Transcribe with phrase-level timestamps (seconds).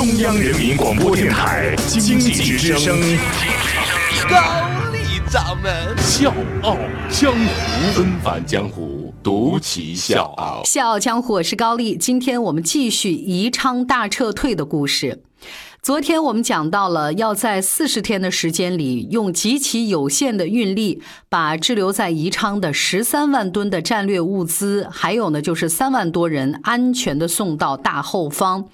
[0.00, 2.98] 中央人民广播电台经济之声，
[4.30, 6.74] 高丽掌门笑傲
[7.10, 10.62] 江湖，恩返江湖，独骑笑傲。
[10.64, 11.98] 笑傲江湖，我是高丽。
[11.98, 15.22] 今天我们继续宜昌大撤退的故事。
[15.82, 28.66] 昨天我们讲到了，要在四十天的时间里，用极其有限的运力，把滞留在宜昌的十三万吨的战略物资，还有呢就是三万多人，安全的送到大后方。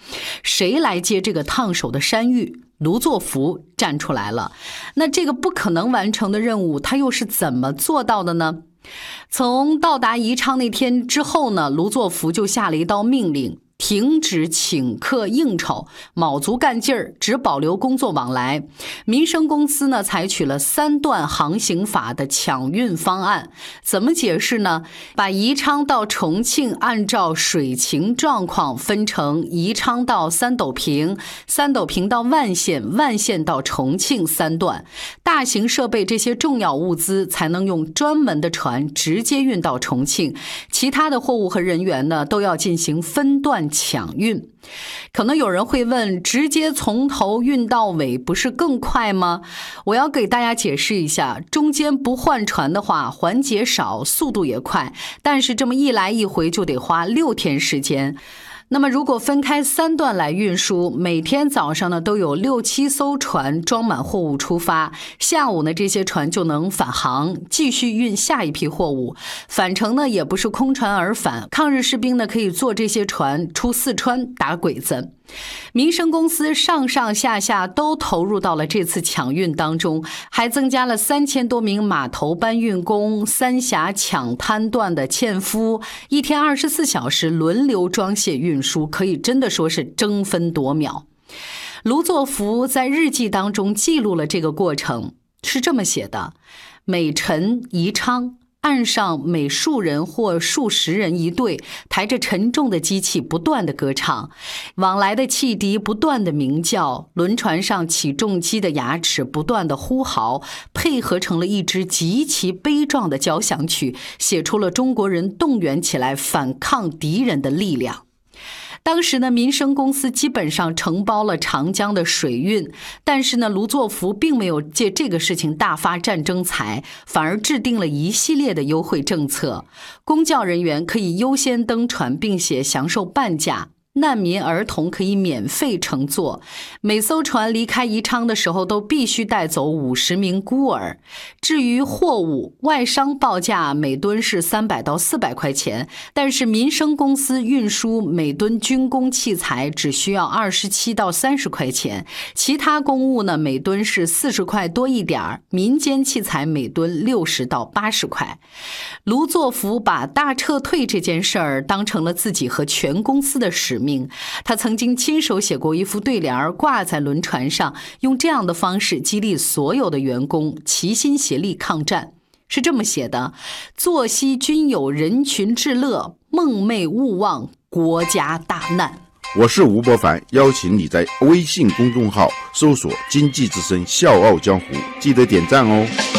[0.42, 2.60] 谁来接这个烫手的山芋？
[2.78, 4.50] 卢作孚站出来了。
[4.96, 8.64] 那这个不可能完成的任务，他又是怎么做到的呢？
[9.30, 13.60] 从到达宜昌那天之后呢，卢作孚就下了一道命令。
[13.78, 18.64] 停止请客应酬，卯足干劲儿，只保留工作往来。
[19.04, 23.50] 民生公司呢，采取了三段航行法的抢运方案。
[23.82, 24.82] 怎么解释呢？
[25.14, 34.86] 把宜昌到重庆按照水情状况分成宜昌到三斗坪、三斗坪到万县、万县到重庆三段。
[35.22, 40.34] 大型设备这些重要物资才能用专门的船直接运到重庆，
[40.70, 43.65] 其他的货物和人员呢，都要进行分段。
[43.68, 44.48] 抢运，
[45.12, 49.42] 可能有人会问：直接从头运到尾不是更快吗？
[49.86, 54.92] 我要给大家解释一下，中间不换船的话，环节少，速度也快，
[55.22, 58.16] 但是这么一来一回就得花六天时间。
[58.68, 69.14] 那么，如果分开三段来运输，每天早上呢都有六七艘船装满货物出发，下午呢这些船就能返航，继续运下一批货物。
[69.46, 75.12] 返程呢也不是空船而返，抗日士兵呢可以坐这些船出四川打鬼子。
[75.72, 91.06] 民生公司上上下下都投入到了这次抢运当中，还增加了三千多名码头搬运工、三峡抢滩段的纤夫，一天二十四小时轮流装卸运输，可以真的说是争分夺秒。
[91.82, 96.32] 卢作孚在日记当中记录了这个过程，是这么写的：
[96.84, 98.36] 每晨宜昌。
[98.66, 104.28] 岸上每数人或数十人一队，抬着沉重的机器，不断的歌唱；
[104.74, 110.42] 往来的汽笛不断的鸣叫；轮船上起重机的牙齿不断的呼嚎，
[110.74, 118.05] 配合成了一支极其悲壮的交响曲，写出了中国人动员起来反抗敌人的力量。
[118.86, 122.70] 当时呢，民生公司基本上承包了长江的水运，
[123.02, 129.64] 但是呢，卢作孚并没有借这个事情大发战争财，反而制定了一系列的优惠政策，
[130.04, 133.70] 公教人员可以优先登船，并且享受半价。
[133.96, 136.42] 难民儿童可以免费乘坐，
[136.82, 140.98] 每艘船离开宜昌的时候都必须带走五十名孤儿。
[141.40, 152.04] 至于货物，外商报价每吨是三百到四百块钱，但是民生公司运输每吨军工器材只需要二十七到三十块钱，
[152.34, 158.38] 其他公务呢每吨是四十块多一点儿，民间器材每吨六十到八十块。
[159.04, 163.85] 卢作孚把大撤退这件事儿当成了自己和全公司的使命。
[163.86, 164.08] 命，
[164.44, 172.12] 他曾经亲手写过一副对联儿，挂在轮船上，用这样的方式激励所有的员工齐心协力抗战。
[172.48, 173.32] 是这么写的：
[173.76, 178.98] 坐惜君有人群至乐，梦寐勿忘国家大难。
[179.36, 184.66] 我是吴伯凡，邀请你在微信公众号搜索“经济之声笑傲江湖”，
[185.00, 186.15] 记得点赞哦。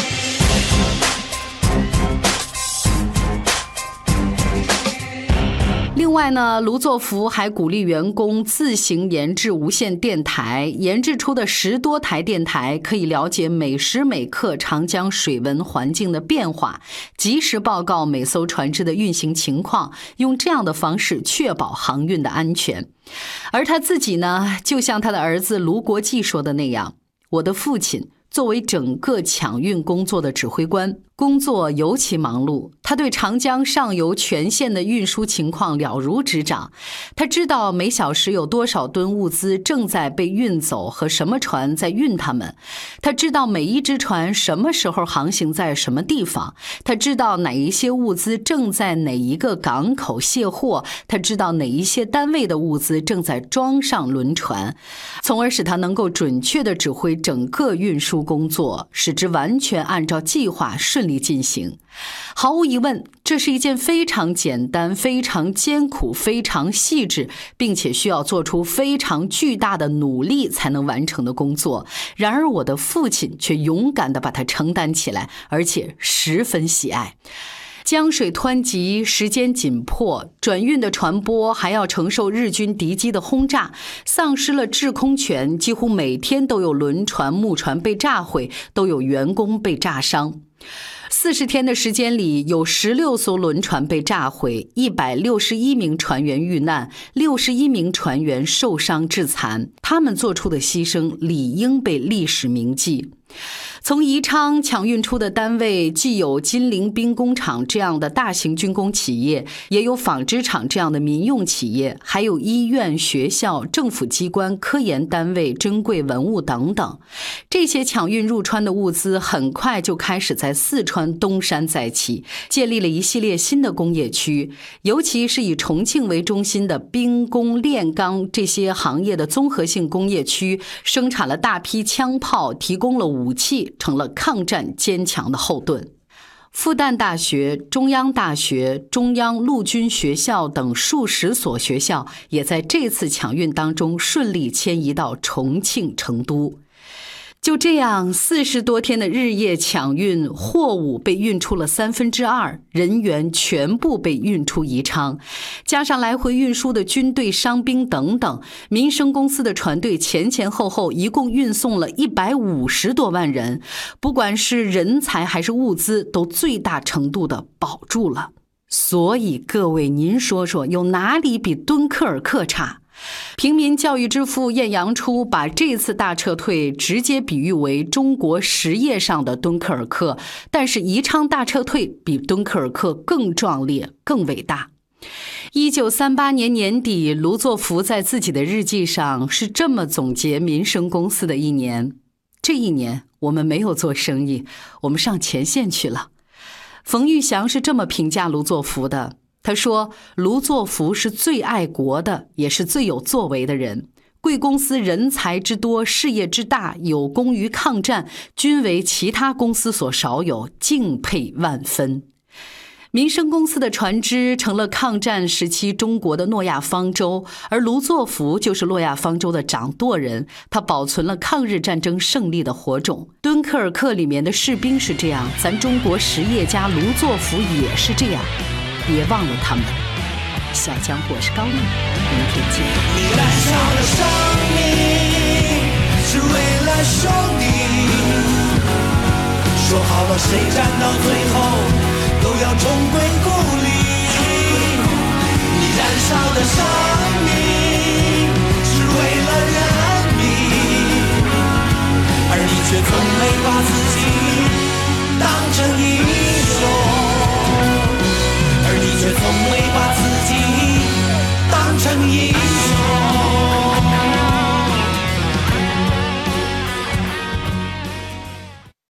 [6.18, 16.80] 外呢，卢作孚还鼓励员工自行研制无线电台，研制出的十多台电台可以了解每时每刻长江水文环境的变化，
[17.16, 22.88] 及时报告每艘船只的运行情况，用这样的方式确保航运的安全。
[23.52, 26.94] 而他自己呢，就像他的儿子卢国际说的那样
[27.30, 36.70] ：“我的父亲作为整个抢运工作的指挥官。”工作尤其忙碌，他对长江上游全线的运输情况了如指掌。
[37.16, 42.54] 他知道每小时有多少吨物资正在被运走和什么船在运它们。
[43.02, 46.54] 他知道每一只船什么时候航行在什么地方。
[46.84, 50.84] 他知道哪一些物资正在哪一个港口卸货。
[51.08, 54.76] 他知道哪一些单位的物资正在装上轮船，
[55.24, 61.08] 从而使他能够准确地指挥整个运输工作，使之完全按照计划顺。
[61.08, 61.78] 利进行，
[62.34, 71.86] 毫无疑问，这是一件非常简单、非常艰苦、非常细致，并且需要做出非常巨大的努力才能完成的工作。
[72.14, 77.14] 然而，我的父亲却勇敢地把它承担起来，而且十分喜爱。
[77.88, 83.72] 江水湍急，时间紧迫，转运的船舶还要承受日军敌机的轰炸，
[84.04, 90.38] 丧失了制空权，几乎每天都有轮船、木船被炸毁，都有员工被炸伤。
[91.08, 99.70] 四十天的时间里，有十六艘轮船被炸毁，一百六十一名船员遇难，六十一名船员受伤致残。
[99.80, 103.12] 他们做出的牺牲理应被历史铭记。
[103.82, 116.98] 从宜昌抢运出的单位，既有金陵兵工厂这样的大型军工企业，也有纺织厂这样的民用企业，还有医院、学校、政府机关、科研单位、珍贵文物等等。
[117.48, 124.50] 这些抢运入川的物资，很快就开始在四川东山再起，建立了一系列新的工业区。
[124.82, 133.74] 尤其是以重庆为中心的兵工炼钢这些行业的综合性工业区，生产了大批枪炮，提供了武器。
[133.78, 135.88] 成了抗战坚强的后盾。
[136.50, 146.58] 复旦大学、中央大学、中央陆军学校等数十所学校，也在这次抢运当中顺利迁移到重庆、成都。
[147.40, 155.18] 就这样，四十多天的日夜抢运，货物被运出了三分之二，人员全部被运出宜昌，
[155.64, 163.62] 加上来回运输的军队、伤兵等等，民生公司的船队前前后后一共运送了一百五十多万人，
[163.98, 168.32] 不管是人才还是物资，都最大程度的保住了。
[168.68, 172.80] 所以，各位，您说说，有哪里比敦刻尔克差？
[173.36, 180.18] 平民教育之父晏阳初把这次大撤退直接比喻为中国实业上的敦刻尔克，
[180.50, 184.70] 但是宜昌大撤退比敦刻尔克更壮烈、更伟大。
[185.52, 191.92] 一九三八年年底，卢作孚在自己的日记上是这么总结民生公司的一年：
[192.42, 194.44] 这一年我们没有做生意，
[194.82, 196.08] 我们上前线去了。
[196.82, 199.16] 冯玉祥是这么评价卢作孚的。
[199.42, 203.88] 他说：“卢作孚是最爱国的，也是最有作为的人。
[204.20, 212.02] 贵公司人才之多，事业之大，有功于抗战，均为其他公司所少有，敬佩万分。
[212.90, 220.26] 民生公司的船只成了抗战时期中国的诺亚方舟，而卢作孚就是诺亚方舟的掌舵人。
[220.50, 223.08] 他保存了抗日战争胜利的火种。
[223.22, 228.20] 敦刻尔克里面的士兵是这样，咱中国实业家卢作孚也是这样。”
[228.88, 229.62] 别忘了他们。
[230.54, 231.60] 小强，我是高丽，明
[232.32, 232.64] 天见。
[232.96, 234.00] 你燃烧了生
[234.56, 234.56] 命，
[236.08, 236.32] 是为
[236.64, 237.04] 了兄
[237.38, 237.44] 弟。
[239.68, 241.36] 说好了，谁站到最后
[242.22, 243.28] 都要重归故
[243.60, 243.68] 里。
[245.60, 246.56] 你燃烧的生
[247.28, 247.30] 命
[248.64, 248.96] 是为
[249.28, 249.56] 了人
[250.16, 250.24] 民，
[252.32, 254.07] 而你却从没把自己。